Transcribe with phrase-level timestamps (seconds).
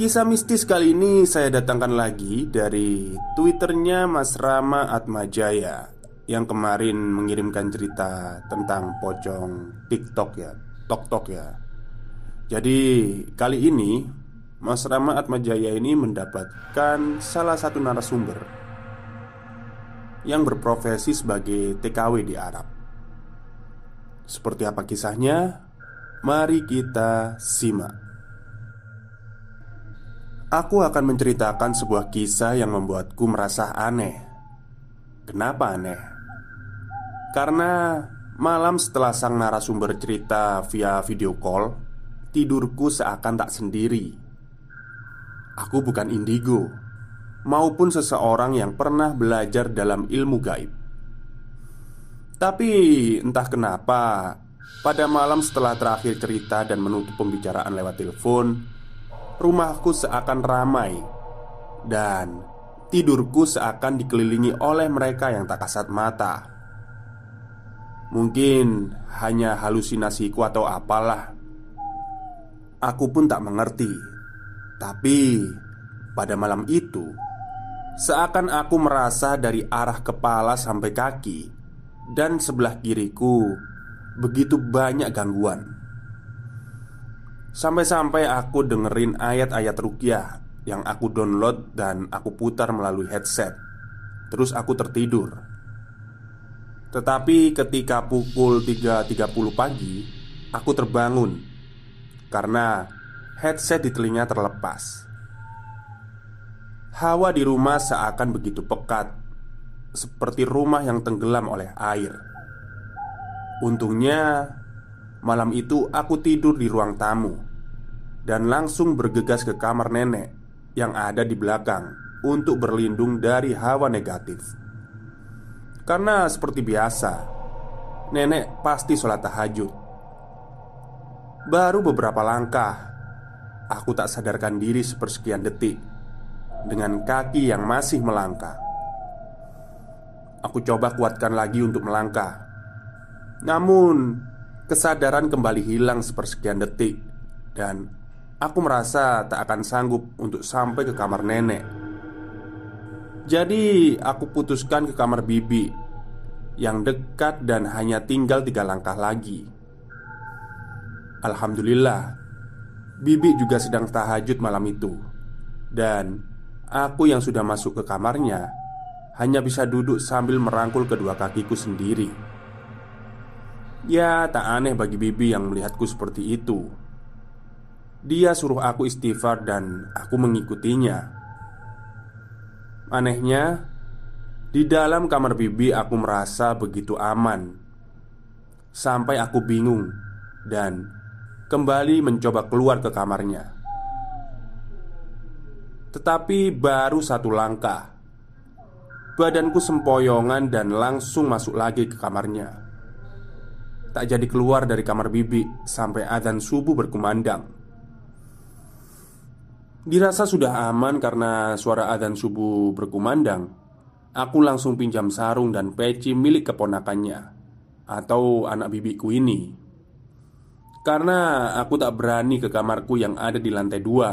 [0.00, 5.92] Kisah mistis kali ini saya datangkan lagi dari twitternya Mas Rama Atmajaya
[6.24, 10.56] Yang kemarin mengirimkan cerita tentang pocong TikTok ya
[10.88, 11.52] Tok-tok ya.
[12.48, 12.80] Jadi
[13.36, 14.08] kali ini
[14.64, 18.40] Mas Rama Atmajaya ini mendapatkan salah satu narasumber
[20.24, 22.64] Yang berprofesi sebagai TKW di Arab.
[24.24, 25.60] Seperti apa kisahnya?
[26.24, 28.09] Mari kita simak
[30.50, 34.18] Aku akan menceritakan sebuah kisah yang membuatku merasa aneh.
[35.22, 35.94] Kenapa aneh?
[37.30, 38.02] Karena
[38.34, 41.70] malam setelah sang narasumber cerita via video call,
[42.34, 44.10] tidurku seakan tak sendiri.
[45.54, 46.66] Aku bukan indigo,
[47.46, 50.70] maupun seseorang yang pernah belajar dalam ilmu gaib.
[52.42, 52.70] Tapi
[53.22, 54.34] entah kenapa,
[54.82, 58.79] pada malam setelah terakhir cerita dan menutup pembicaraan lewat telepon,
[59.40, 61.00] rumahku seakan ramai
[61.88, 62.44] dan
[62.92, 66.44] tidurku seakan dikelilingi oleh mereka yang tak kasat mata.
[68.12, 68.92] Mungkin
[69.24, 71.32] hanya halusinasiku atau apalah.
[72.84, 73.88] Aku pun tak mengerti.
[74.76, 75.40] Tapi
[76.12, 77.08] pada malam itu,
[77.96, 81.40] seakan aku merasa dari arah kepala sampai kaki
[82.12, 83.56] dan sebelah kiriku
[84.20, 85.79] begitu banyak gangguan.
[87.50, 90.26] Sampai-sampai aku dengerin ayat-ayat rukyah
[90.68, 93.58] yang aku download dan aku putar melalui headset.
[94.30, 95.34] Terus aku tertidur.
[96.94, 100.06] Tetapi ketika pukul 3.30 pagi,
[100.54, 101.38] aku terbangun
[102.30, 102.86] karena
[103.38, 105.06] headset di telinga terlepas.
[106.94, 109.10] Hawa di rumah seakan begitu pekat,
[109.94, 112.14] seperti rumah yang tenggelam oleh air.
[113.62, 114.50] Untungnya
[115.20, 117.36] Malam itu aku tidur di ruang tamu
[118.24, 120.32] Dan langsung bergegas ke kamar nenek
[120.72, 121.92] Yang ada di belakang
[122.24, 124.40] Untuk berlindung dari hawa negatif.
[125.84, 127.12] Karena seperti biasa
[128.10, 129.72] Nenek pasti sholat tahajud.
[131.48, 132.88] Baru beberapa langkah
[133.70, 135.76] Aku tak sadarkan diri sepersekian detik
[136.64, 138.70] Dengan kaki yang masih melangkah.
[140.40, 142.48] Aku coba kuatkan lagi untuk melangkah.
[143.44, 144.16] Namun
[144.70, 146.94] Kesadaran kembali hilang sepersekian detik.
[147.50, 147.90] Dan
[148.38, 151.66] aku merasa tak akan sanggup untuk sampai ke kamar nenek.
[153.26, 155.70] Jadi aku putuskan ke kamar bibi
[156.54, 159.42] Yang dekat dan hanya tinggal tiga langkah lagi.
[161.26, 162.14] Alhamdulillah
[163.02, 164.94] Bibi juga sedang tahajud malam itu.
[165.66, 166.14] Dan
[166.70, 168.46] aku yang sudah masuk ke kamarnya
[169.18, 172.29] Hanya bisa duduk sambil merangkul kedua kakiku sendiri
[173.88, 176.68] Ya, tak aneh bagi Bibi yang melihatku seperti itu.
[178.04, 181.16] Dia suruh aku istighfar dan aku mengikutinya.
[182.92, 183.72] Anehnya,
[184.52, 187.56] di dalam kamar Bibi aku merasa begitu aman.
[188.68, 189.88] Sampai aku bingung
[190.44, 190.84] dan
[191.48, 193.56] kembali mencoba keluar ke kamarnya.
[195.90, 197.96] Tetapi baru satu langkah,
[199.16, 202.59] badanku sempoyongan dan langsung masuk lagi ke kamarnya
[203.90, 207.42] tak jadi keluar dari kamar bibi sampai adzan subuh berkumandang.
[209.80, 213.50] Dirasa sudah aman karena suara adzan subuh berkumandang.
[214.10, 217.20] Aku langsung pinjam sarung dan peci milik keponakannya
[217.86, 219.54] atau anak bibiku ini.
[220.82, 224.10] Karena aku tak berani ke kamarku yang ada di lantai dua.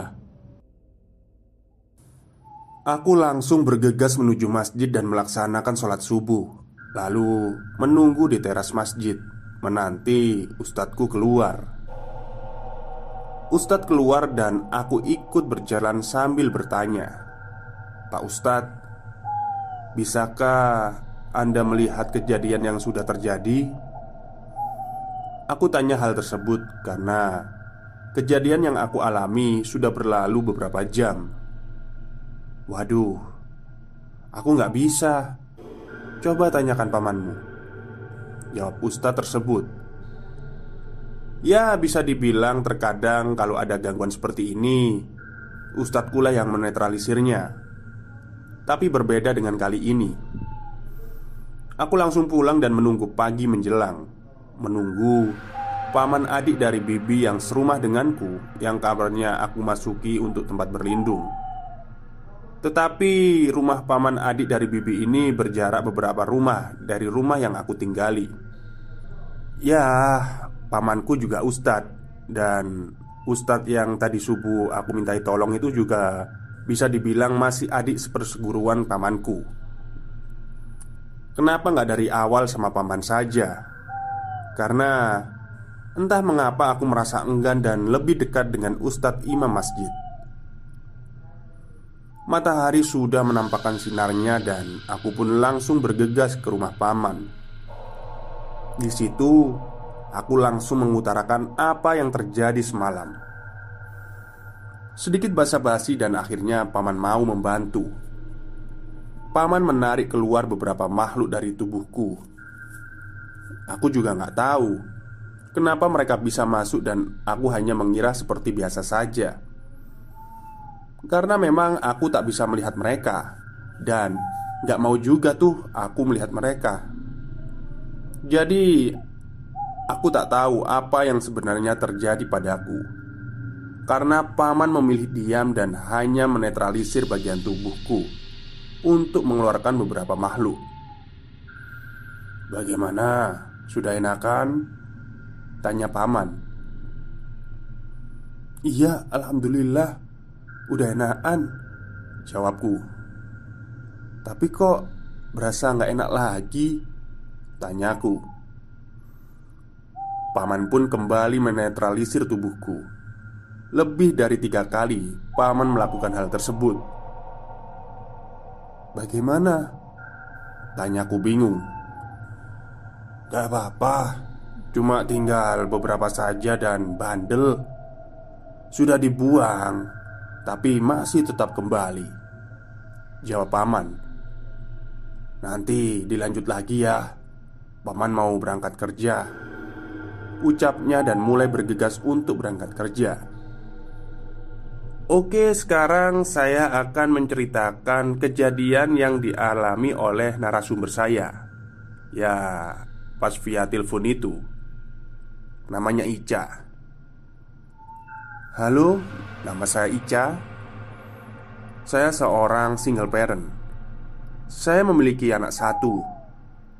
[2.87, 9.13] Aku langsung bergegas menuju masjid dan melaksanakan sholat subuh Lalu menunggu di teras masjid
[9.57, 11.57] Menanti ustadku keluar.
[13.49, 17.25] Ustadz keluar dan aku ikut berjalan sambil bertanya
[18.11, 18.75] Pak Ustadz
[19.95, 20.99] Bisakah
[21.33, 23.71] Anda melihat kejadian yang sudah terjadi?
[25.49, 27.49] Aku tanya hal tersebut karena
[28.13, 31.33] Kejadian yang aku alami sudah berlalu beberapa jam.
[32.69, 33.15] Waduh
[34.37, 35.39] Aku nggak bisa.
[36.19, 37.46] Coba tanyakan pamanmu
[38.57, 39.69] Jawab ustadz tersebut.
[41.45, 45.05] Ya bisa dibilang terkadang kalau ada gangguan seperti ini
[45.77, 47.53] Ustadz pula yang menetralisirnya.
[48.65, 50.09] Tapi berbeda dengan kali ini.
[51.77, 54.09] Aku langsung pulang dan menunggu pagi menjelang.
[54.57, 55.29] Menunggu
[55.93, 61.29] paman adik dari bibi yang serumah denganku Yang kabarnya aku masuki untuk tempat berlindung.
[62.65, 68.46] Tetapi rumah paman adik dari bibi ini berjarak beberapa rumah dari rumah yang aku tinggali.
[69.57, 69.85] Ya,
[70.69, 71.89] pamanku juga ustadz
[72.29, 72.93] Dan
[73.25, 76.29] ustadz yang tadi subuh aku mintai tolong itu juga
[76.69, 79.41] Bisa dibilang masih adik seperseguruan pamanku
[81.33, 83.61] Kenapa nggak dari awal sama paman saja?
[84.57, 85.21] Karena
[85.93, 89.89] entah mengapa aku merasa enggan dan lebih dekat dengan ustadz imam masjid
[92.27, 97.36] Matahari sudah menampakkan sinarnya dan aku pun langsung bergegas ke rumah paman.
[98.77, 99.57] Di situ,
[100.13, 103.17] aku langsung mengutarakan apa yang terjadi semalam.
[104.93, 107.89] Sedikit basa-basi dan akhirnya paman mau membantu.
[109.33, 112.17] Paman menarik keluar beberapa makhluk dari tubuhku.
[113.69, 114.71] Aku juga nggak tahu
[115.57, 119.41] kenapa mereka bisa masuk dan aku hanya mengira seperti biasa saja.
[121.05, 123.37] Karena memang aku tak bisa melihat mereka
[123.77, 124.17] Dan
[124.65, 126.96] gak mau juga tuh aku melihat mereka
[128.27, 128.91] Jadi
[129.87, 132.83] Aku tak tahu apa yang sebenarnya terjadi padaku
[133.87, 138.03] Karena paman memilih diam dan hanya menetralisir bagian tubuhku
[138.83, 140.59] Untuk mengeluarkan beberapa makhluk.
[142.51, 143.35] Bagaimana?
[143.67, 144.63] Sudah enakan?
[145.59, 146.31] Tanya paman.
[148.63, 149.99] Iya, Alhamdulillah.
[150.71, 151.51] Udah enakan?
[152.23, 152.79] Jawabku.
[154.23, 154.87] Tapi kok
[155.35, 156.79] berasa nggak enak lagi
[157.57, 158.37] Tanyaku
[160.37, 162.85] Paman pun kembali menetralisir tubuhku.
[163.73, 166.77] Lebih dari tiga kali Paman melakukan hal tersebut.
[168.93, 169.73] Bagaimana?
[170.77, 171.57] Tanyaku bingung.
[173.33, 173.97] Gak apa-apa.
[174.77, 177.57] Cuma tinggal beberapa saja dan bandel.
[178.69, 179.89] Sudah dibuang
[180.45, 182.05] tapi masih tetap kembali.
[183.25, 183.87] Jawab paman.
[185.41, 187.16] Nanti dilanjut lagi ya
[187.87, 189.23] Paman mau berangkat kerja
[190.43, 193.37] Ucapnya dan mulai bergegas untuk berangkat kerja
[195.07, 201.47] Oke, sekarang saya akan menceritakan kejadian yang dialami oleh narasumber saya.
[202.11, 202.35] Ya,
[203.15, 204.35] pas via telepon itu.
[205.71, 206.67] Namanya Ica.
[208.59, 208.99] Halo,
[209.47, 210.35] nama saya Ica.
[211.87, 213.47] Saya seorang single parent.
[214.51, 216.16] Saya memiliki anak satu.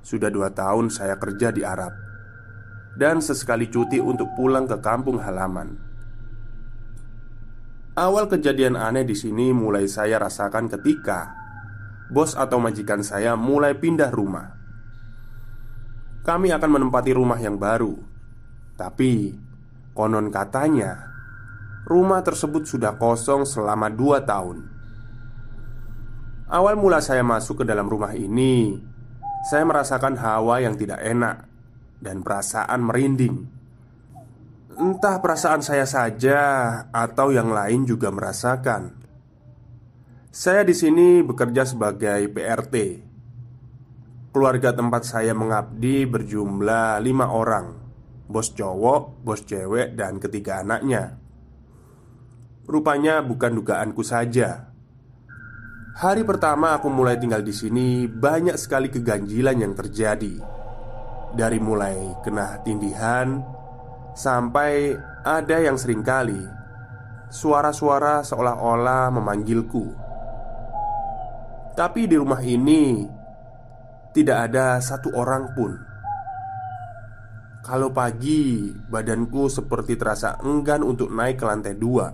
[0.07, 1.91] Sudah dua tahun saya kerja di Arab
[2.95, 5.75] dan sesekali cuti untuk pulang ke kampung halaman.
[7.91, 11.35] Awal kejadian aneh di sini mulai saya rasakan ketika
[12.07, 14.55] bos atau majikan saya mulai pindah rumah.
[16.23, 17.99] Kami akan menempati rumah yang baru,
[18.79, 19.35] tapi
[19.91, 21.03] konon katanya
[21.83, 24.71] rumah tersebut sudah kosong selama dua tahun.
[26.47, 28.86] Awal mula saya masuk ke dalam rumah ini,
[29.45, 31.45] saya merasakan hawa yang tidak enak
[32.01, 33.35] dan perasaan merinding.
[34.77, 36.39] Entah perasaan saya saja
[36.93, 38.93] atau yang lain juga merasakan.
[40.29, 42.75] Saya di sini bekerja sebagai PRT.
[44.29, 47.73] Keluarga tempat saya mengabdi berjumlah lima orang,
[48.29, 51.17] bos cowok, bos cewek, dan ketiga anaknya.
[52.69, 54.76] Rupanya bukan dugaanku saja.
[55.97, 60.37] Hari pertama aku mulai tinggal di sini, banyak sekali keganjilan yang terjadi.
[61.33, 63.41] Dari mulai kena tindihan
[64.13, 64.93] sampai
[65.25, 66.37] ada yang sering kali
[67.33, 69.89] suara-suara seolah-olah memanggilku.
[71.73, 73.01] Tapi di rumah ini
[74.13, 75.73] tidak ada satu orang pun.
[77.65, 82.13] Kalau pagi, badanku seperti terasa enggan untuk naik ke lantai dua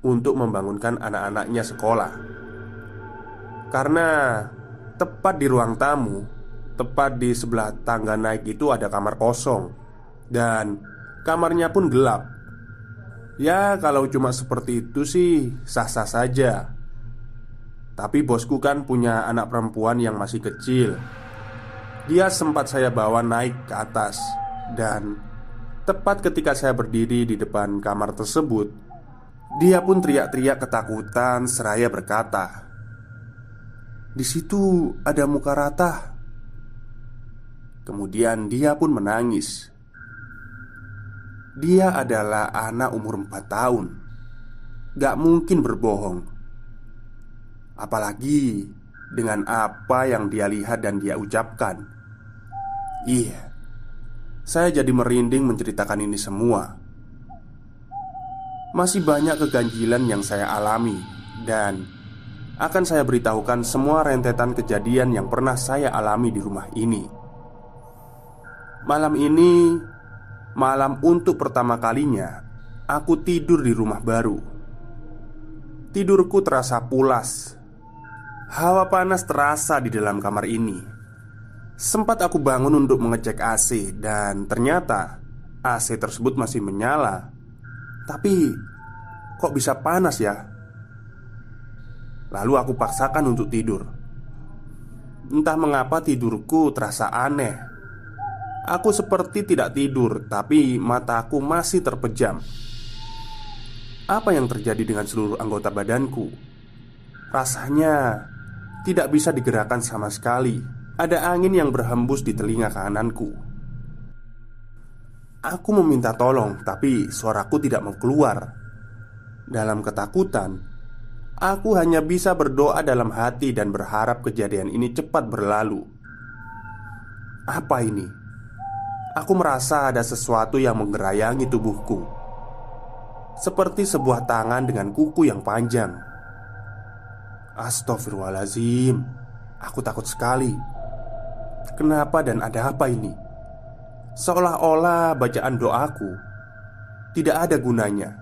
[0.00, 2.41] untuk membangunkan anak-anaknya sekolah.
[3.72, 4.44] Karena
[5.00, 6.20] tepat di ruang tamu,
[6.76, 9.72] tepat di sebelah tangga naik itu ada kamar kosong
[10.28, 10.76] dan
[11.24, 12.28] kamarnya pun gelap.
[13.40, 16.76] Ya, kalau cuma seperti itu sih sah-sah saja.
[17.96, 21.00] Tapi bosku kan punya anak perempuan yang masih kecil.
[22.12, 24.20] Dia sempat saya bawa naik ke atas
[24.76, 25.16] dan
[25.88, 28.68] tepat ketika saya berdiri di depan kamar tersebut,
[29.60, 32.71] dia pun teriak-teriak ketakutan seraya berkata,
[34.12, 35.92] "Di situ ada muka rata."
[37.82, 39.72] Kemudian dia pun menangis.
[41.52, 43.86] Dia adalah anak umur 4 tahun
[44.96, 46.18] Gak mungkin berbohong
[47.76, 48.64] Apalagi
[49.12, 51.84] dengan apa yang dia lihat dan dia ucapkan
[53.04, 53.52] Iya
[54.48, 56.72] Saya jadi merinding menceritakan ini semua
[58.72, 60.96] Masih banyak keganjilan yang saya alami
[61.44, 61.84] Dan
[62.60, 67.04] akan saya beritahukan semua rentetan kejadian yang pernah saya alami di rumah ini.
[68.82, 69.78] Malam ini
[70.52, 72.44] Malam untuk pertama kalinya
[72.84, 74.36] Aku tidur di rumah baru.
[75.96, 77.56] Tidurku terasa pulas.
[78.52, 80.76] Hawa panas terasa di dalam kamar ini.
[81.72, 85.24] Sempat aku bangun untuk mengecek AC Dan ternyata
[85.64, 87.32] AC tersebut masih menyala.
[88.04, 88.52] Tapi
[89.40, 90.51] Kok bisa panas ya?
[92.32, 93.84] Lalu aku paksakan untuk tidur
[95.28, 97.72] Entah mengapa tidurku terasa aneh
[98.62, 102.38] Aku seperti tidak tidur, tapi mataku masih terpejam.
[104.06, 106.30] Apa yang terjadi dengan seluruh anggota badanku?
[107.34, 108.22] Rasanya
[108.86, 110.62] tidak bisa digerakkan sama sekali.
[110.94, 113.34] Ada angin yang berhembus di telinga kananku.
[115.42, 118.46] Aku meminta tolong, tapi suaraku tidak mau keluar.
[119.42, 120.71] Dalam ketakutan,
[121.42, 125.82] aku hanya bisa berdoa dalam hati dan berharap kejadian ini cepat berlalu.
[127.50, 128.22] Apa ini?
[129.12, 132.00] Aku merasa ada sesuatu yang menggerayangi tubuhku
[133.36, 135.92] Seperti sebuah tangan dengan kuku yang panjang
[137.52, 138.96] Astagfirullahaladzim
[139.68, 140.56] Aku takut sekali
[141.76, 143.12] Kenapa dan ada apa ini?
[144.16, 146.10] Seolah-olah bacaan doaku
[147.12, 148.16] Tidak ada gunanya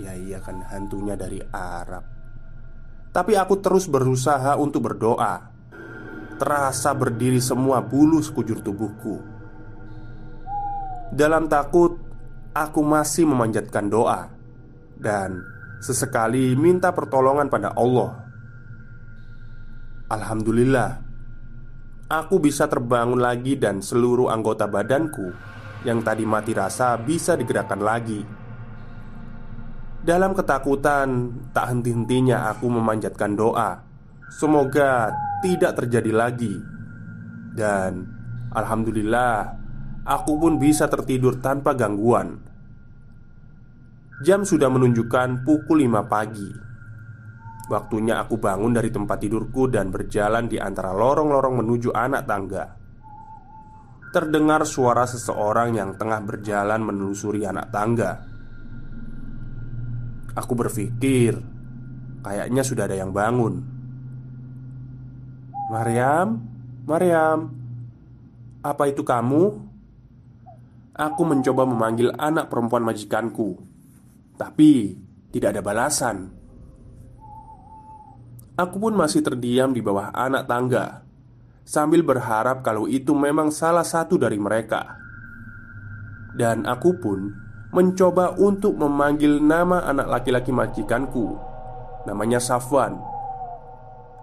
[0.00, 2.19] Ya iya kan hantunya dari Arab
[3.10, 5.50] Tapi aku terus berusaha untuk berdoa
[6.38, 9.40] Terasa berdiri semua bulu sekujur tubuhku
[11.10, 11.98] dalam takut,
[12.54, 14.30] aku masih memanjatkan doa
[14.94, 15.42] dan
[15.82, 18.30] sesekali minta pertolongan pada Allah.
[20.06, 21.02] Alhamdulillah,
[22.06, 25.34] aku bisa terbangun lagi, dan seluruh anggota badanku
[25.82, 28.22] yang tadi mati rasa bisa digerakkan lagi.
[30.00, 33.84] Dalam ketakutan, tak henti-hentinya aku memanjatkan doa.
[34.32, 35.12] Semoga
[35.44, 36.56] tidak terjadi lagi,
[37.52, 38.08] dan
[38.56, 39.60] alhamdulillah
[40.08, 42.40] aku pun bisa tertidur tanpa gangguan.
[44.24, 46.48] Jam sudah menunjukkan pukul 5 pagi.
[47.68, 52.64] Waktunya aku bangun dari tempat tidurku dan berjalan di antara lorong-lorong menuju anak tangga.
[54.10, 58.29] Terdengar suara seseorang yang tengah berjalan menelusuri anak tangga.
[60.38, 61.34] Aku berpikir,
[62.22, 63.64] kayaknya sudah ada yang bangun.
[65.70, 66.42] Mariam,
[66.86, 67.50] Mariam,
[68.62, 69.70] apa itu kamu?
[70.94, 73.56] Aku mencoba memanggil anak perempuan majikanku,
[74.36, 74.98] tapi
[75.30, 76.30] tidak ada balasan.
[78.58, 81.00] Aku pun masih terdiam di bawah anak tangga
[81.64, 84.98] sambil berharap kalau itu memang salah satu dari mereka.
[86.34, 87.32] Dan aku pun
[87.70, 91.38] mencoba untuk memanggil nama anak laki-laki majikanku,
[92.06, 92.98] namanya Safwan.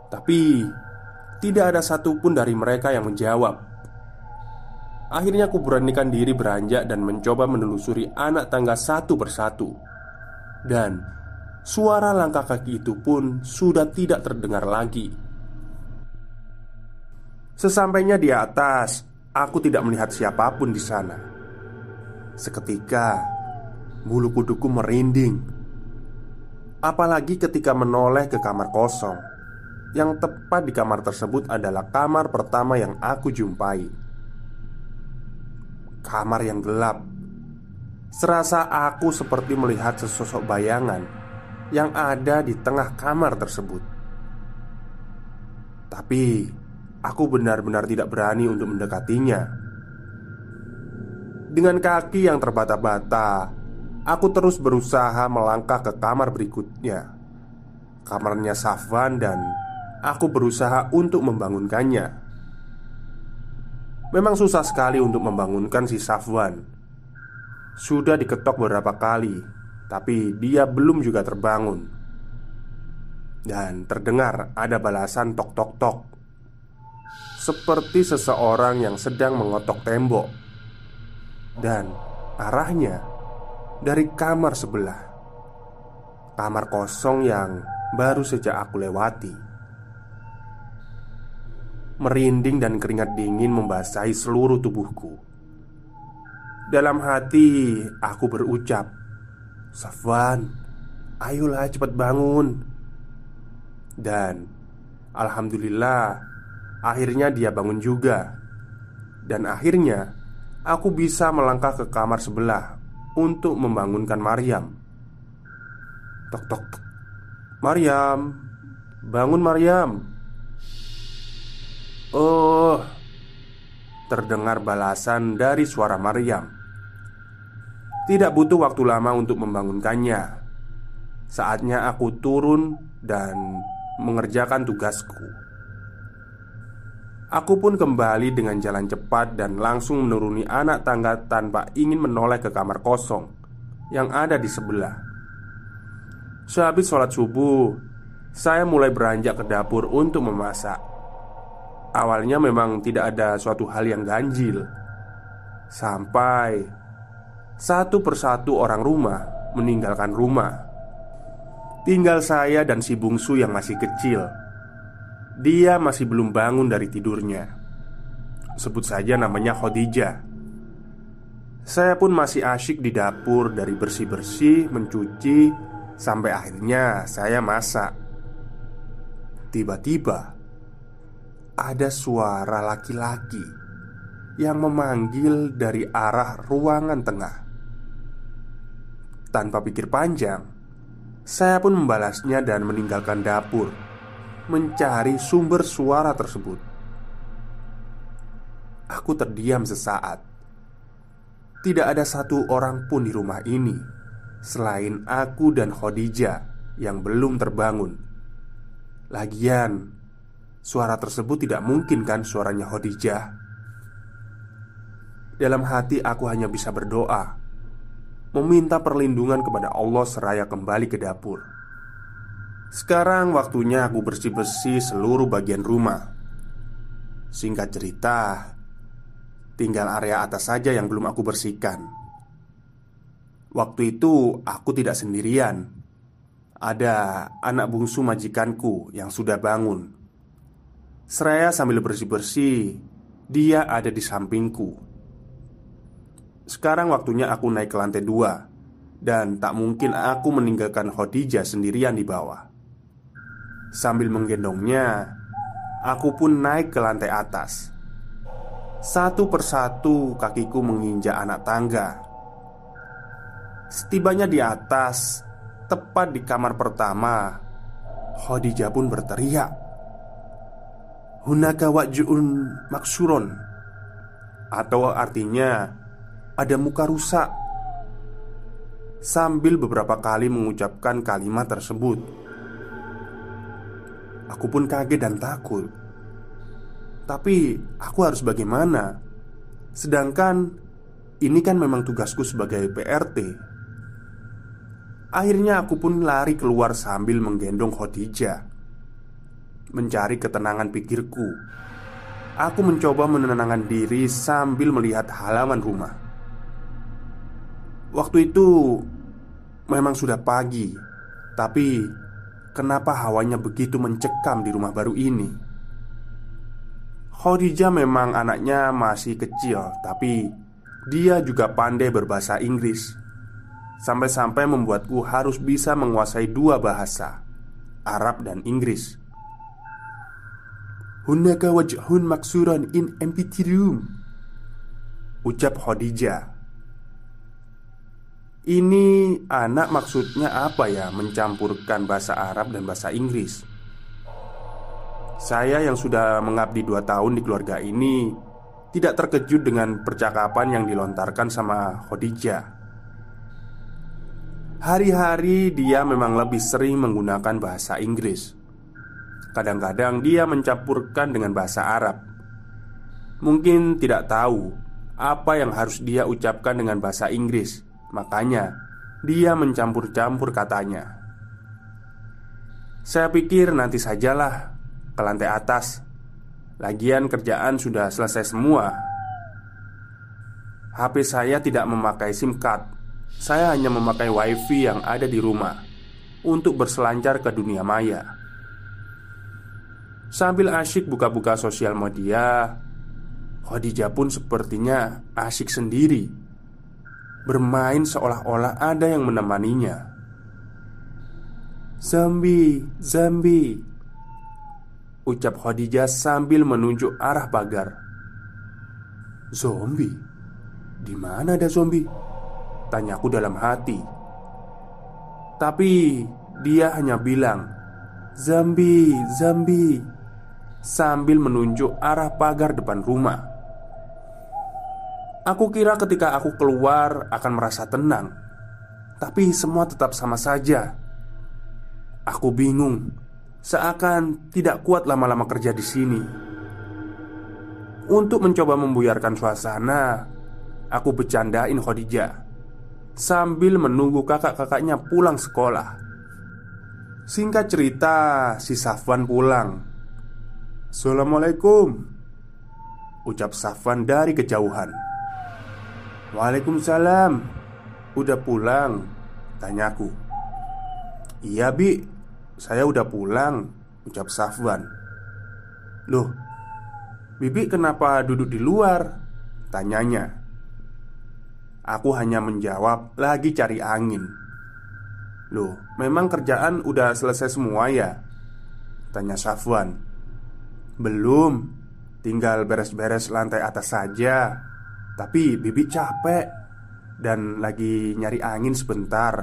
[0.08, 0.64] Tapi
[1.40, 3.68] tidak ada satupun dari mereka yang menjawab.
[5.08, 9.72] Akhirnya aku beranikan diri beranjak dan mencoba menelusuri anak tangga satu persatu
[10.68, 11.00] Dan
[11.64, 15.08] suara langkah kaki itu pun sudah tidak terdengar lagi
[17.56, 21.16] Sesampainya di atas, aku tidak melihat siapa pun di sana
[22.36, 23.37] Seketika,
[24.06, 25.42] bulu kuduku merinding.
[26.84, 29.18] Apalagi ketika menoleh ke kamar kosong.
[29.96, 33.88] Yang tepat di kamar tersebut adalah kamar pertama yang aku jumpai.
[36.06, 37.02] Kamar yang gelap.
[38.14, 41.04] Serasa aku seperti melihat sesosok bayangan
[41.76, 43.84] Yang ada di tengah kamar tersebut.
[45.92, 46.24] Tapi
[47.08, 49.42] Aku benar-benar tidak berani untuk mendekatinya.
[51.54, 53.54] Dengan kaki yang terbata-bata
[54.08, 57.12] Aku terus berusaha melangkah ke kamar berikutnya.
[58.08, 59.36] Kamarnya Safwan dan
[60.00, 62.06] Aku berusaha untuk membangunkannya.
[64.16, 66.64] Memang susah sekali untuk membangunkan si Safwan.
[67.76, 69.38] Sudah diketok beberapa kali
[69.92, 71.92] Tapi dia belum juga terbangun.
[73.44, 75.98] Dan terdengar ada balasan tok tok tok
[77.44, 80.28] Seperti seseorang yang sedang mengotok tembok.
[81.60, 81.92] Dan
[82.40, 83.02] arahnya
[83.82, 85.02] dari kamar sebelah.
[86.38, 87.66] Kamar kosong yang
[87.98, 89.34] baru saja aku lewati.
[91.98, 95.18] Merinding dan keringat dingin membasahi seluruh tubuhku.
[96.70, 98.92] Dalam hati aku berucap
[99.74, 100.46] Safwan
[101.18, 102.62] Ayolah cepat bangun.
[103.98, 104.46] Dan
[105.18, 106.22] Alhamdulillah
[106.86, 108.38] Akhirnya dia bangun juga.
[109.26, 110.14] Dan akhirnya
[110.62, 112.77] Aku bisa melangkah ke kamar sebelah
[113.18, 114.78] Untuk membangunkan Maryam.
[116.30, 116.62] Tok tok.
[116.62, 116.88] Tok
[117.66, 118.38] Maryam.
[119.02, 119.90] Bangun Maryam.
[122.14, 122.80] Oh
[124.08, 126.48] Terdengar balasan dari suara Maryam.
[128.08, 130.48] Tidak butuh waktu lama untuk membangunkannya.
[131.28, 133.60] Saatnya aku turun dan
[134.00, 135.47] mengerjakan tugasku
[137.28, 142.48] Aku pun kembali dengan jalan cepat dan langsung menuruni anak tangga tanpa ingin menoleh ke
[142.48, 143.28] kamar kosong
[143.92, 144.96] yang ada di sebelah.
[146.48, 147.76] Sehabis sholat subuh,
[148.32, 150.80] saya mulai beranjak ke dapur untuk memasak.
[151.92, 154.62] Awalnya memang tidak ada suatu hal yang ganjil
[155.72, 156.62] Sampai
[157.58, 159.22] Satu persatu orang rumah
[159.58, 160.54] meninggalkan rumah
[161.88, 164.30] Tinggal saya dan si bungsu yang masih kecil
[165.38, 167.46] Dia masih belum bangun dari tidurnya.
[168.58, 170.26] Sebut saja namanya Khadijah.
[171.68, 175.68] Saya pun masih asyik di dapur dari bersih-bersih, mencuci
[175.98, 177.90] Sampai akhirnya saya masak.
[179.50, 180.38] Tiba-tiba
[181.58, 183.42] ada suara laki-laki
[184.38, 187.36] yang memanggil dari arah ruangan tengah.
[189.34, 190.46] Tanpa pikir panjang,
[191.26, 193.74] saya pun membalasnya dan meninggalkan dapur,
[194.48, 196.60] mencari sumber suara tersebut.
[198.88, 200.24] Aku terdiam sesaat.
[201.64, 203.76] Tidak ada satu orang pun di rumah ini
[204.40, 206.38] selain aku dan Khadijah
[206.80, 208.00] yang belum terbangun.
[209.12, 209.98] Lagian,
[210.68, 213.24] Suara tersebut tidak mungkin kan suaranya Khadijah
[215.40, 217.40] Dalam hati aku hanya bisa berdoa
[218.36, 221.57] Meminta perlindungan kepada Allah seraya kembali ke dapur
[222.68, 226.12] Sekarang waktunya aku bersih-bersih seluruh bagian rumah.
[227.32, 228.18] Singkat cerita
[229.58, 231.82] Tinggal area atas saja yang belum aku bersihkan.
[233.50, 235.74] Waktu itu aku tidak sendirian.
[236.62, 239.98] Ada anak bungsu majikanku yang sudah bangun.
[241.10, 242.78] Seraya sambil bersih-bersih
[243.26, 244.78] Dia ada di sampingku.
[246.46, 248.48] Sekarang waktunya aku naik ke lantai dua
[249.04, 252.47] Dan tak mungkin aku meninggalkan Khadijah sendirian di bawah
[253.72, 255.18] Sambil menggendongnya
[255.88, 257.70] Aku pun naik ke lantai atas.
[258.82, 261.88] Satu persatu kakiku menginjak anak tangga.
[263.70, 265.22] Setibanya di atas
[265.68, 267.36] Tepat di kamar pertama
[268.24, 269.52] Khadijah pun berteriak
[271.28, 272.24] Hunaka waj'un
[272.72, 273.36] maksuron.
[274.50, 275.72] Atau artinya
[276.36, 277.30] Ada muka rusak.
[278.98, 282.27] Sambil beberapa kali mengucapkan kalimat tersebut
[284.28, 285.72] Aku pun kaget dan takut
[287.08, 289.00] Tapi aku harus bagaimana?
[289.72, 290.52] Sedangkan
[291.24, 293.18] ini kan memang tugasku sebagai PRT
[295.16, 298.58] Akhirnya aku pun lari keluar sambil menggendong Khadijah
[299.72, 301.28] mencari ketenangan pikirku.
[302.38, 305.94] Aku mencoba menenangkan diri sambil melihat halaman rumah.
[307.90, 308.78] Waktu itu
[309.66, 310.70] memang sudah pagi,
[311.34, 311.82] tapi
[312.58, 315.30] kenapa hawanya begitu mencekam di rumah baru ini?
[317.14, 320.34] Khadijah memang anaknya masih kecil, tapi
[320.90, 322.98] dia juga pandai berbahasa Inggris.
[323.78, 327.22] Sampai-sampai membuatku harus bisa menguasai dua bahasa,
[327.86, 328.98] Arab dan Inggris.
[331.06, 333.88] Hunaka wajhun maksuran in empty room
[335.24, 336.37] Ucap Khadijah
[338.48, 340.88] Ini anak maksudnya apa ya?
[340.88, 343.44] Mencampurkan bahasa Arab dan bahasa Inggris.
[345.20, 348.14] Saya yang sudah mengabdi dua tahun di keluarga ini
[348.68, 352.44] Tidak terkejut dengan percakapan yang dilontarkan sama Khadijah.
[354.64, 358.36] Hari-hari dia memang lebih sering menggunakan bahasa Inggris.
[359.34, 362.04] Kadang-kadang dia mencampurkan dengan bahasa Arab.
[363.24, 364.54] Mungkin tidak tahu
[365.00, 367.64] apa yang harus dia ucapkan dengan bahasa Inggris,
[367.98, 368.54] makanya
[369.02, 371.02] dia mencampur-campur katanya.
[372.86, 374.54] Saya pikir nanti sajalah
[374.94, 375.82] ke lantai atas.
[376.62, 378.74] Lagian kerjaan sudah selesai semua.
[380.78, 382.66] HP saya tidak memakai SIM card.
[383.18, 385.58] Saya hanya memakai WiFi yang ada di rumah
[386.26, 388.06] untuk berselancar ke dunia maya.
[390.08, 392.56] Sambil asyik buka-buka sosial media
[393.48, 396.27] Khadijah pun sepertinya asyik sendiri
[397.28, 399.92] bermain seolah-olah ada yang menemaninya.
[401.78, 403.54] Zambi, Zambi
[405.06, 407.78] Ucap Khadijah sambil menunjuk arah pagar
[409.30, 409.94] Zombie?
[410.82, 411.86] Di mana ada zombie?
[412.74, 413.78] Tanyaku dalam hati
[415.38, 416.02] Tapi
[416.42, 417.46] dia hanya bilang
[418.18, 419.78] Zambi, Zambi
[420.66, 423.27] Sambil menunjuk arah pagar depan rumah
[425.28, 428.16] Aku kira ketika aku keluar akan merasa tenang
[428.96, 430.80] Tapi semua tetap sama saja
[432.08, 432.96] Aku bingung,
[433.44, 436.00] seakan tidak kuat lama-lama kerja di sini.
[437.92, 440.08] Untuk mencoba membuyarkan suasana,
[440.72, 442.24] aku bercandain Khadijah
[442.96, 445.76] sambil menunggu kakak-kakaknya pulang sekolah.
[447.04, 447.96] Singkat cerita,
[448.40, 449.60] si Safwan pulang.
[450.72, 451.76] Assalamualaikum,
[453.04, 454.87] ucap Safwan dari kejauhan.
[456.16, 457.12] Waalaikumsalam,
[457.96, 458.88] udah pulang?
[459.38, 459.90] Tanyaku.
[461.22, 461.82] Iya, Bi,
[462.38, 463.50] saya udah pulang
[463.90, 464.62] Ucap Safwan
[465.90, 466.14] Loh
[467.18, 468.86] Bibi kenapa duduk di luar?
[469.50, 470.06] Tanyanya
[471.66, 474.06] Aku hanya menjawab Lagi cari angin
[475.34, 478.06] Loh memang kerjaan udah selesai semua ya?
[478.94, 479.74] Tanya Safwan
[480.78, 481.58] Belum
[482.06, 484.46] Tinggal beres-beres lantai atas saja
[484.98, 486.26] Tapi Bibi capek
[486.98, 489.14] Dan lagi nyari angin sebentar.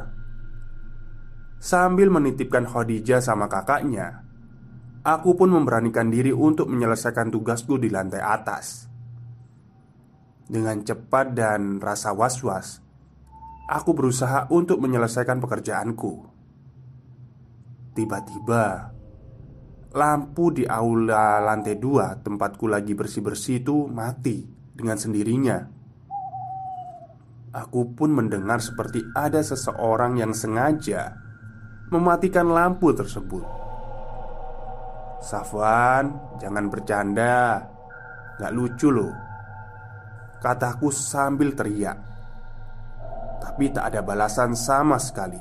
[1.58, 4.22] Sambil menitipkan Khadijah sama kakaknya
[5.02, 8.86] Aku pun memberanikan diri untuk menyelesaikan tugasku di lantai atas.
[10.46, 12.78] Dengan cepat dan rasa was-was
[13.66, 16.14] Aku berusaha untuk menyelesaikan pekerjaanku.
[17.98, 18.94] Tiba-tiba
[19.94, 25.74] Lampu di aula lantai dua tempatku lagi bersih-bersih itu mati dengan sendirinya
[27.54, 31.14] Aku pun mendengar seperti ada seseorang yang sengaja
[31.86, 33.46] mematikan lampu tersebut.
[35.22, 37.62] Safwan, jangan bercanda.
[38.42, 39.14] Gak lucu loh.
[40.42, 41.94] Kataku sambil teriak.
[43.38, 45.38] Tapi tak ada balasan sama sekali.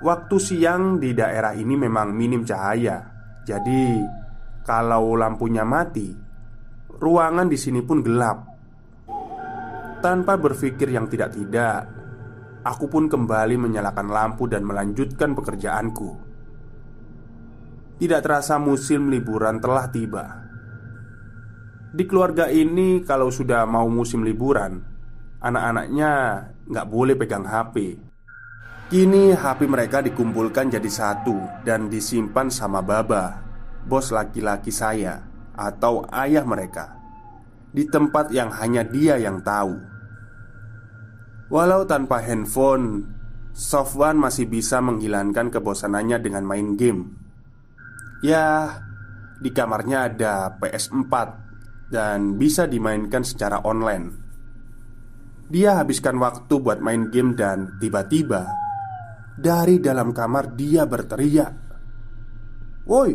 [0.00, 3.04] Waktu siang di daerah ini memang minim cahaya.
[3.44, 4.00] Jadi,
[4.64, 6.31] kalau lampunya mati,
[7.02, 8.38] ruangan di sini pun gelap.
[9.98, 12.02] Tanpa berpikir yang tidak-tidak,
[12.62, 16.14] Aku pun kembali menyalakan lampu dan melanjutkan pekerjaanku.
[17.98, 20.26] Tidak terasa musim liburan telah tiba.
[21.90, 24.78] Di keluarga ini, kalau sudah mau musim liburan,
[25.42, 26.10] anak-anaknya
[26.70, 27.98] nggak boleh pegang HP.
[28.86, 33.42] Kini HP mereka dikumpulkan jadi satu dan disimpan sama Baba,
[33.82, 36.96] bos laki-laki saya atau ayah mereka,
[37.72, 39.76] di tempat yang hanya dia yang tahu.
[41.52, 43.08] Walau tanpa handphone,
[43.52, 47.12] Sofwan masih bisa menghilangkan kebosanannya dengan main game.
[48.24, 48.80] Ya,
[49.42, 51.12] di kamarnya ada PS4
[51.92, 54.16] dan bisa dimainkan secara online.
[55.52, 58.48] Dia habiskan waktu buat main game dan tiba-tiba
[59.36, 61.52] dari dalam kamar dia berteriak,
[62.88, 63.12] "Woi,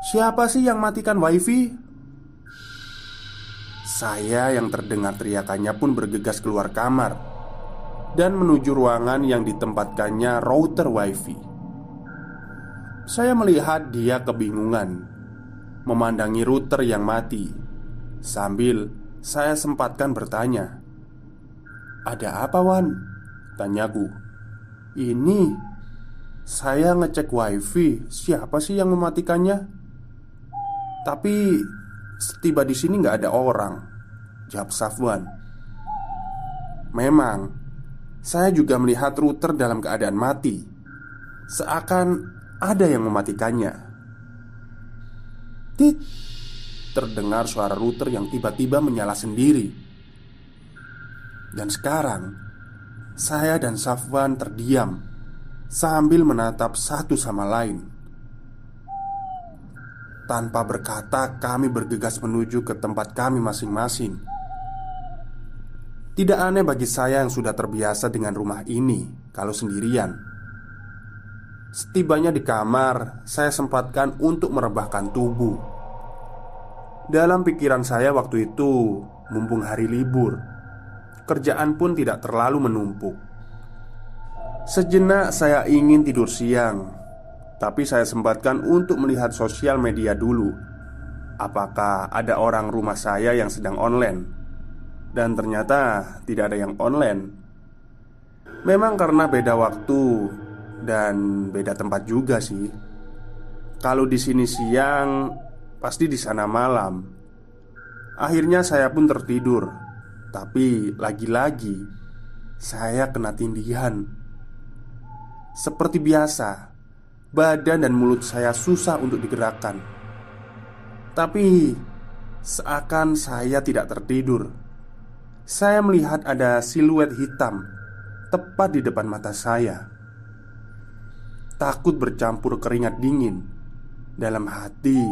[0.00, 1.90] siapa sih yang matikan wifi?"
[3.90, 7.18] Saya yang terdengar teriakannya pun bergegas keluar kamar
[8.14, 11.36] dan menuju ruangan yang ditempatkannya router wifi.
[13.04, 15.04] Saya melihat dia kebingungan
[15.84, 17.50] memandangi router yang mati
[18.22, 20.78] sambil saya sempatkan bertanya,
[22.06, 22.94] "Ada apa, Wan?"
[23.58, 24.06] tanyaku.
[24.96, 25.58] "Ini
[26.46, 29.79] saya ngecek wifi, siapa sih yang mematikannya?"
[31.00, 31.64] Tapi
[32.20, 33.74] setiba di sini nggak ada orang.
[34.52, 35.22] Jawab Safwan.
[36.92, 37.62] Memang
[38.20, 40.60] Saya juga melihat router dalam keadaan mati.
[41.48, 42.20] Seakan
[42.60, 43.72] ada yang mematikannya.
[45.80, 45.96] Tit.
[46.92, 49.72] Terdengar suara router yang tiba-tiba menyala sendiri.
[51.56, 52.36] Dan sekarang
[53.16, 55.00] Saya dan Safwan terdiam
[55.70, 57.89] Sambil menatap satu sama lain
[60.30, 64.22] tanpa berkata, kami bergegas menuju ke tempat kami masing-masing.
[66.14, 70.14] Tidak aneh bagi saya yang sudah terbiasa dengan rumah ini kalau sendirian.
[71.74, 75.58] Setibanya di kamar, saya sempatkan untuk merebahkan tubuh.
[77.10, 79.02] Dalam pikiran saya waktu itu,
[79.34, 80.38] mumpung hari libur,
[81.26, 83.18] kerjaan pun tidak terlalu menumpuk.
[84.70, 86.99] Sejenak saya ingin tidur siang,
[87.60, 90.50] tapi saya sempatkan untuk melihat sosial media dulu.
[91.36, 94.40] Apakah ada orang rumah saya yang sedang online?
[95.10, 97.22] dan ternyata tidak ada yang online.
[98.62, 100.02] Memang karena beda waktu
[100.86, 102.70] dan beda tempat juga sih.
[103.80, 105.32] Kalau di sini siang,
[105.80, 107.00] pasti di sana malam.
[108.20, 109.64] Akhirnya saya pun tertidur,
[110.28, 111.80] tapi lagi-lagi
[112.60, 114.04] saya kena tindihan.
[115.56, 116.69] Seperti biasa,
[117.30, 119.78] badan dan mulut saya susah untuk digerakkan.
[121.14, 121.74] Tapi
[122.42, 124.50] seakan saya tidak tertidur.
[125.46, 127.66] Saya melihat ada siluet hitam
[128.30, 129.90] tepat di depan mata saya.
[131.58, 133.42] Takut bercampur keringat dingin
[134.16, 135.02] dalam hati,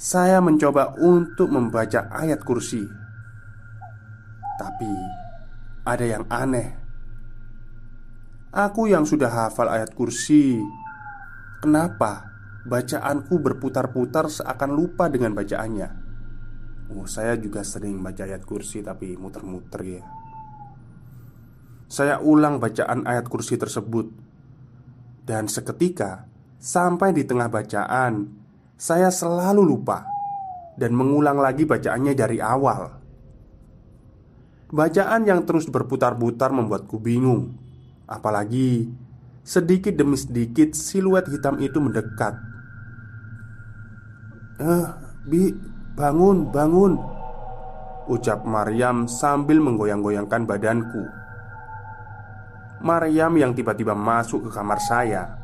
[0.00, 2.82] saya mencoba untuk membaca ayat kursi,
[4.56, 4.90] tapi
[5.84, 6.74] ada yang aneh.
[8.50, 10.58] Aku yang sudah hafal ayat kursi,
[11.60, 12.32] kenapa
[12.66, 15.88] bacaanku berputar-putar seakan lupa dengan bacaannya?
[16.90, 20.02] Oh, saya juga sering baca ayat kursi, tapi muter-muter ya.
[21.86, 24.10] Saya ulang bacaan ayat kursi tersebut,
[25.22, 28.28] dan seketika Sampai di tengah bacaan,
[28.76, 30.04] saya selalu lupa
[30.76, 33.00] dan mengulang lagi bacaannya dari awal.
[34.68, 37.56] Bacaan yang terus berputar-putar membuatku bingung,
[38.04, 38.92] apalagi
[39.42, 42.36] sedikit demi sedikit siluet hitam itu mendekat.
[44.60, 44.86] "Eh,
[45.26, 45.52] Bi,
[45.96, 46.94] bangun, bangun!"
[48.10, 51.20] ucap Maryam sambil menggoyang-goyangkan badanku.
[52.80, 55.36] Maryam yang tiba-tiba masuk ke kamar saya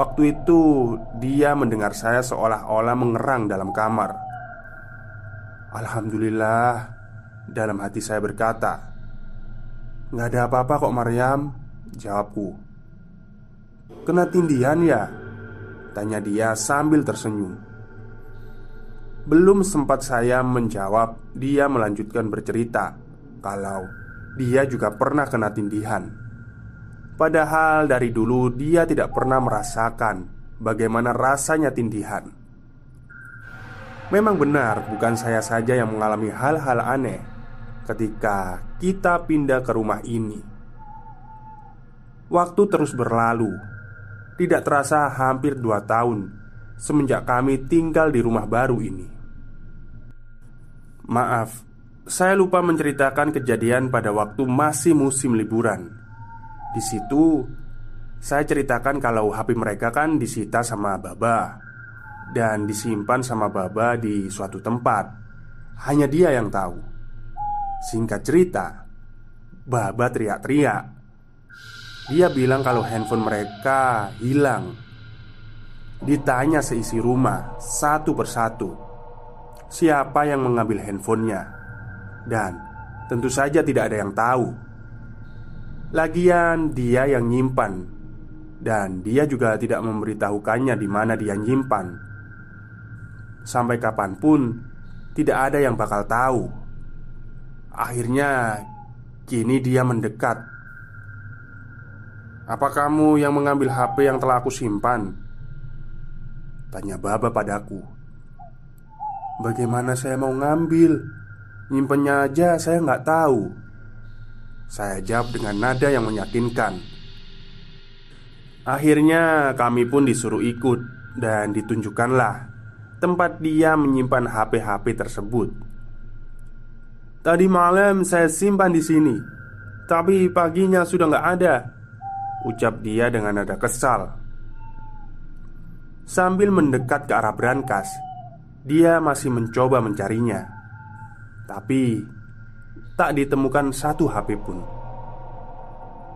[0.00, 4.16] Waktu itu dia mendengar saya seolah-olah mengerang dalam kamar
[5.76, 6.88] Alhamdulillah
[7.52, 8.96] Dalam hati saya berkata
[10.08, 11.40] Nggak ada apa-apa kok Maryam
[12.00, 12.69] Jawabku
[14.06, 15.08] Kena tindihan ya?
[15.96, 17.58] Tanya dia sambil tersenyum
[19.26, 22.94] Belum sempat saya menjawab Dia melanjutkan bercerita
[23.42, 23.86] Kalau
[24.38, 26.06] dia juga pernah kena tindihan
[27.20, 32.24] Padahal dari dulu dia tidak pernah merasakan bagaimana rasanya tindihan.
[34.08, 37.20] Memang benar, bukan saya saja yang mengalami hal-hal aneh
[37.84, 40.40] ketika kita pindah ke rumah ini.
[42.32, 43.52] Waktu terus berlalu,
[44.40, 46.32] tidak terasa hampir dua tahun
[46.80, 49.04] semenjak kami tinggal di rumah baru ini.
[51.12, 51.60] Maaf,
[52.08, 55.92] saya lupa menceritakan kejadian pada waktu masih musim liburan.
[56.72, 57.44] Di situ
[58.16, 61.60] saya ceritakan kalau HP mereka kan disita sama Baba
[62.32, 65.20] dan disimpan sama Baba di suatu tempat.
[65.84, 66.80] Hanya dia yang tahu.
[67.92, 68.88] Singkat cerita,
[69.68, 70.99] Baba teriak-teriak.
[72.10, 74.74] Dia bilang kalau handphone mereka hilang.
[76.02, 78.90] Ditanya seisi rumah satu persatu
[79.70, 81.46] siapa yang mengambil handphonenya,
[82.26, 82.58] dan
[83.06, 84.50] tentu saja tidak ada yang tahu.
[85.94, 88.02] Lagian dia yang nyimpan.
[88.60, 91.96] Dan dia juga tidak memberitahukannya di mana dia nyimpan.
[93.40, 94.68] Sampai kapan pun
[95.10, 96.46] Tidak ada yang bakal tahu.
[97.74, 98.62] Akhirnya
[99.26, 100.38] Kini dia mendekat
[102.50, 105.14] Apa kamu yang mengambil HP yang telah aku simpan?
[106.74, 107.78] Tanya Baba padaku
[109.38, 110.98] Bagaimana saya mau ngambil?
[111.70, 113.70] Nyimpennya aja saya nggak tahu
[114.70, 116.78] saya jawab dengan nada yang meyakinkan.
[118.62, 120.78] Akhirnya kami pun disuruh ikut
[121.18, 122.46] dan ditunjukkanlah
[123.02, 125.50] tempat dia menyimpan HP-HP tersebut.
[127.26, 129.18] Tadi malam saya simpan di sini,
[129.90, 131.79] tapi paginya sudah nggak ada.
[132.48, 134.16] Ucap dia dengan nada kesal.
[136.08, 137.86] Sambil mendekat ke arah brankas,
[138.64, 140.48] dia masih mencoba mencarinya.
[141.44, 142.00] Tapi
[142.96, 144.58] tak ditemukan satu HP pun.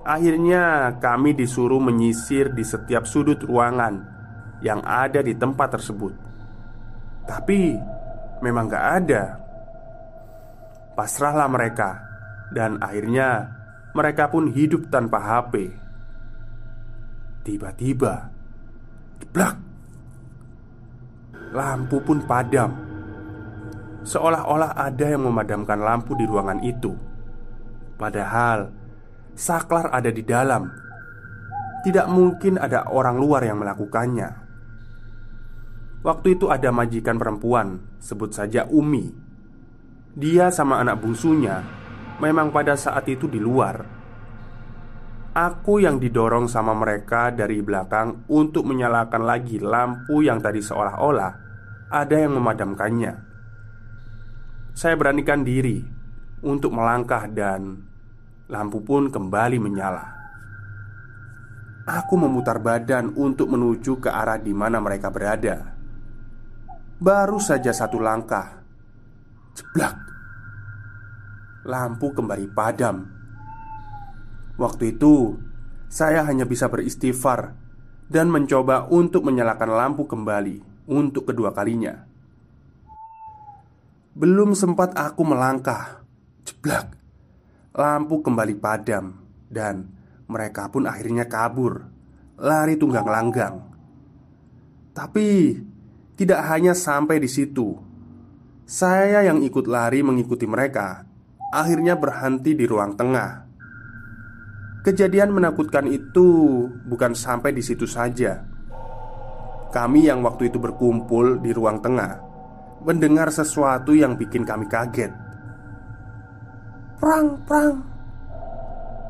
[0.04, 4.04] Akhirnya, kami disuruh menyisir di setiap sudut ruangan
[4.60, 6.12] yang ada di tempat tersebut.
[7.24, 7.72] Tapi
[8.44, 9.22] memang gak ada.
[10.92, 12.04] Pasrahlah mereka,
[12.52, 13.48] dan akhirnya
[13.96, 15.83] mereka pun hidup tanpa HP.
[17.44, 18.32] Tiba-tiba,
[19.20, 19.60] jeblak,
[21.52, 22.72] lampu pun padam.
[24.04, 26.96] Seolah-olah ada yang memadamkan lampu di ruangan itu.
[28.00, 28.72] Padahal
[29.34, 30.70] Saklar ada di dalam.
[31.84, 34.30] Tidak mungkin ada orang luar yang melakukannya.
[36.04, 39.08] Waktu itu ada majikan perempuan Sebut saja Umi.
[40.16, 41.64] Dia sama anak bungsunya
[42.20, 43.93] Memang pada saat itu di luar
[45.34, 51.32] Aku yang didorong sama mereka dari belakang Untuk menyalakan lagi lampu yang tadi seolah-olah
[51.90, 53.34] Ada yang memadamkannya
[54.74, 55.86] saya beranikan diri
[56.42, 57.78] untuk melangkah dan
[58.50, 60.06] lampu pun kembali menyala.
[61.86, 65.78] Aku memutar badan untuk menuju ke arah di mana mereka berada.
[66.98, 68.66] Baru saja satu langkah,
[69.54, 69.94] jeblak.
[71.70, 73.06] Lampu kembali padam.
[74.54, 75.34] Waktu itu,
[75.90, 77.58] saya hanya bisa beristighfar
[78.06, 82.06] dan mencoba untuk menyalakan lampu kembali untuk kedua kalinya.
[84.14, 86.06] Belum sempat aku melangkah,
[86.46, 86.94] jeblak.
[87.74, 89.18] Lampu kembali padam
[89.50, 89.90] dan
[90.30, 91.90] mereka pun akhirnya kabur,
[92.38, 93.58] lari tunggang langgang.
[94.94, 95.58] Tapi
[96.14, 97.74] tidak hanya sampai di situ.
[98.62, 101.02] Saya yang ikut lari mengikuti mereka,
[101.50, 103.50] akhirnya berhenti di ruang tengah.
[104.84, 106.28] Kejadian menakutkan itu
[106.84, 108.44] bukan sampai di situ saja.
[109.72, 112.20] Kami yang waktu itu berkumpul di ruang tengah
[112.84, 115.08] mendengar sesuatu yang bikin kami kaget.
[117.00, 117.80] Prang, prang,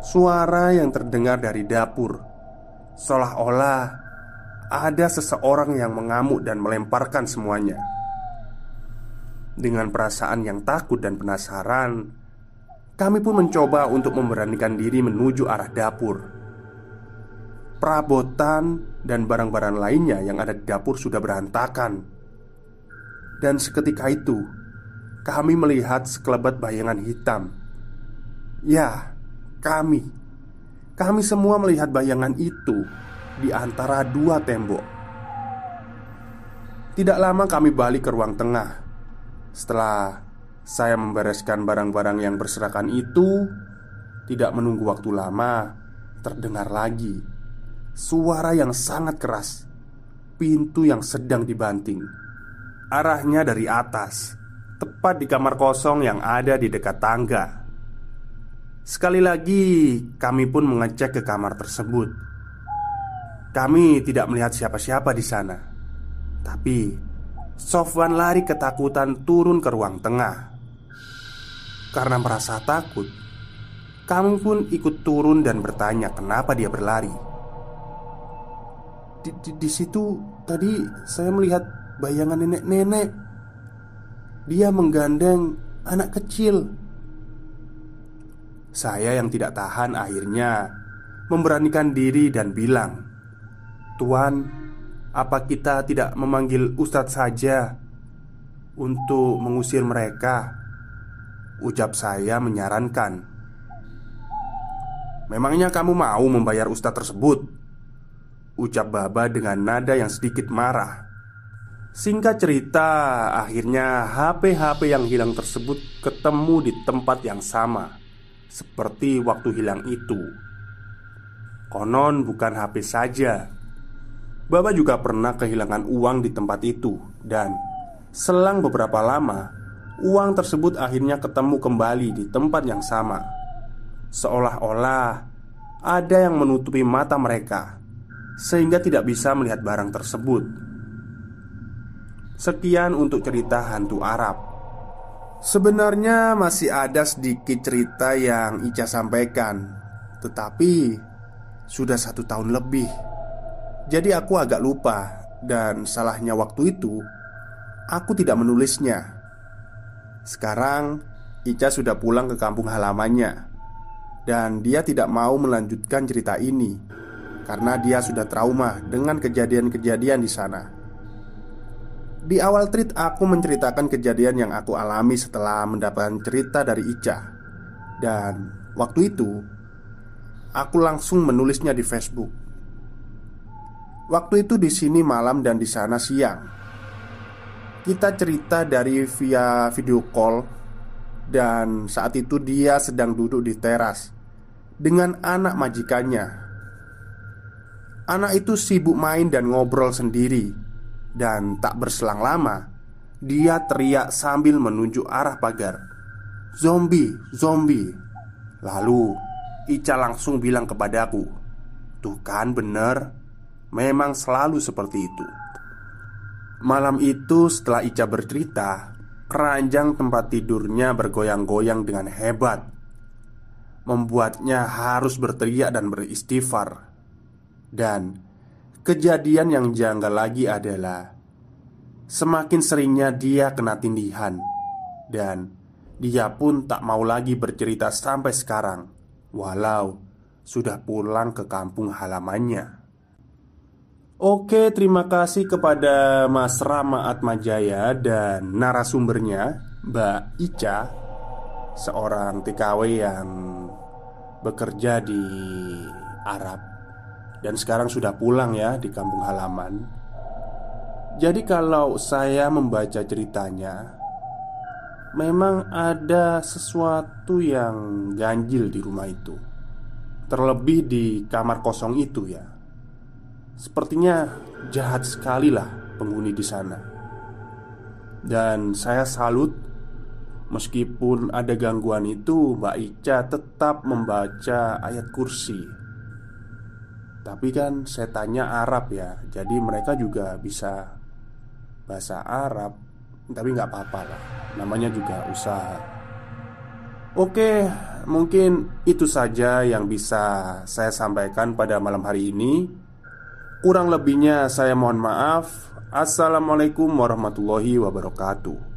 [0.05, 2.21] Suara yang terdengar dari dapur
[2.93, 3.83] Seolah-olah
[4.69, 7.81] ada seseorang yang mengamuk dan melemparkan semuanya
[9.57, 12.24] Dengan perasaan yang takut dan penasaran
[12.94, 16.16] Kami pun mencoba untuk memberanikan diri menuju arah dapur
[17.83, 22.07] Perabotan dan barang-barang lainnya yang ada di dapur sudah berantakan
[23.42, 24.46] Dan seketika itu
[25.26, 27.50] Kami melihat sekelebat bayangan hitam
[28.64, 29.12] Ya,
[29.61, 30.09] kami,
[30.96, 32.88] kami semua melihat bayangan itu
[33.44, 34.80] di antara dua tembok.
[36.96, 38.80] Tidak lama kami balik ke ruang tengah.
[39.50, 40.22] Setelah
[40.64, 43.46] saya membereskan barang-barang yang berserakan itu,
[44.24, 45.77] tidak menunggu waktu lama,
[46.24, 47.35] terdengar lagi
[47.94, 49.64] suara yang sangat keras.
[50.35, 52.03] Pintu yang sedang dibanting.
[52.90, 54.35] Arahnya dari atas,
[54.83, 57.44] tepat di kamar kosong yang ada di dekat tangga.
[58.83, 62.11] Sekali lagi, kami pun mengecek ke kamar tersebut.
[63.55, 65.57] Kami tidak melihat siapa-siapa di sana,
[66.42, 66.79] tapi
[67.55, 70.54] Sofwan lari ketakutan turun ke ruang tengah.
[71.94, 73.07] Karena merasa takut,
[74.04, 77.14] kami pun ikut turun dan bertanya kenapa dia berlari.
[79.22, 81.62] Di, di, di situ tadi saya melihat
[82.02, 83.09] bayangan nenek-nenek.
[84.44, 85.57] Dia menggandeng
[85.88, 86.68] anak kecil
[88.74, 90.66] saya yang tidak tahan akhirnya
[91.30, 93.07] memberanikan diri dan bilang,
[93.96, 94.44] "Tuan,
[95.14, 97.70] apa kita tidak memanggil Ustadz saja
[98.74, 100.63] untuk mengusir mereka?"
[101.62, 103.23] Ucap saya menyarankan.
[105.31, 107.47] "Memangnya kamu mau membayar Ustadz tersebut?"
[108.55, 111.11] Ucap Baba dengan nada yang sedikit marah.
[111.95, 112.90] Singkat cerita,
[113.38, 118.03] akhirnya HP-HP yang hilang tersebut ketemu di tempat yang sama
[118.55, 120.19] seperti waktu hilang itu.
[121.67, 123.51] Konon bukan HP saja.
[124.47, 126.95] Baba juga pernah kehilangan uang di tempat itu
[127.27, 127.51] dan
[128.14, 129.51] selang beberapa lama
[130.02, 133.22] uang tersebut akhirnya ketemu kembali di tempat yang sama.
[134.11, 135.11] Seolah-olah
[135.85, 137.78] ada yang menutupi mata mereka
[138.35, 140.42] sehingga tidak bisa melihat barang tersebut.
[142.35, 144.54] Sekian untuk cerita hantu Arab.
[145.44, 149.76] Sebenarnya masih ada sedikit cerita yang Ica sampaikan
[150.24, 150.96] Tetapi
[151.68, 152.88] Sudah satu tahun lebih
[153.92, 156.96] Jadi aku agak lupa Dan salahnya waktu itu
[157.92, 159.13] Aku tidak menulisnya
[160.25, 161.05] Sekarang
[161.45, 163.53] Ica sudah pulang ke kampung halamannya.
[164.25, 166.81] Dan dia tidak mau melanjutkan cerita ini
[167.45, 170.64] Karena dia sudah trauma dengan kejadian-kejadian di sana.
[172.25, 177.20] Di awal treat aku menceritakan kejadian yang aku alami setelah mendapatkan cerita dari Ica.
[178.01, 178.49] Dan
[178.81, 179.45] waktu itu
[180.55, 182.31] Aku langsung menulisnya di Facebook.
[184.07, 186.64] Waktu itu di sini malam dan di sana siang
[187.85, 190.41] Kita cerita dari via video call
[191.28, 194.09] Dan saat itu dia sedang duduk di teras
[194.72, 196.24] Dengan anak majikannya.
[198.09, 200.49] Anak itu sibuk main dan ngobrol sendiri
[201.12, 202.72] dan tak berselang lama
[203.20, 205.76] Dia teriak sambil menunjuk arah pagar.
[206.57, 207.93] Zombie, zombie.
[208.64, 209.12] Lalu
[209.68, 211.28] Ica langsung bilang kepadaku
[212.01, 213.12] Tuh kan bener
[213.76, 215.43] Memang selalu seperti itu
[216.62, 218.94] Malam itu setelah Ica bercerita
[219.24, 222.70] Keranjang tempat tidurnya bergoyang-goyang dengan hebat.
[223.88, 226.92] Membuatnya harus berteriak dan beristighfar.
[227.72, 228.20] Dan
[228.84, 231.09] Kejadian yang janggal lagi adalah
[232.05, 234.36] Semakin seringnya dia kena tindihan.
[235.09, 235.50] Dan
[235.96, 238.80] Dia pun tak mau lagi bercerita sampai sekarang,
[239.32, 240.05] walau
[240.44, 242.84] sudah pulang ke kampung halamannya.
[244.15, 250.87] Oke, terima kasih kepada Mas Rama Atmajaya dan narasumbernya, Mbak Ica,
[251.75, 253.27] seorang TKW yang
[254.39, 255.19] bekerja di
[256.31, 256.62] Arab
[257.43, 259.83] dan sekarang sudah pulang ya di kampung halaman.
[261.19, 263.99] Jadi, kalau saya membaca ceritanya,
[265.19, 269.35] memang ada sesuatu yang ganjil di rumah itu,
[270.31, 272.53] terlebih di kamar kosong itu, ya.
[273.55, 274.28] Sepertinya
[274.70, 276.78] jahat sekali lah penghuni di sana.
[278.24, 279.52] Dan saya salut
[280.44, 285.57] Meskipun ada gangguan itu Mbak Ica tetap membaca ayat kursi
[287.24, 291.00] Tapi kan setannya Arab ya Jadi mereka juga bisa
[291.88, 292.76] bahasa Arab
[293.28, 294.20] Tapi nggak apa-apa lah
[294.61, 295.94] Namanya juga usaha
[297.14, 297.62] Oke,
[298.11, 302.66] mungkin itu saja yang bisa saya sampaikan pada malam hari ini.
[303.65, 305.73] Kurang lebihnya, saya mohon maaf.
[305.89, 308.74] Assalamualaikum warahmatullahi wabarakatuh.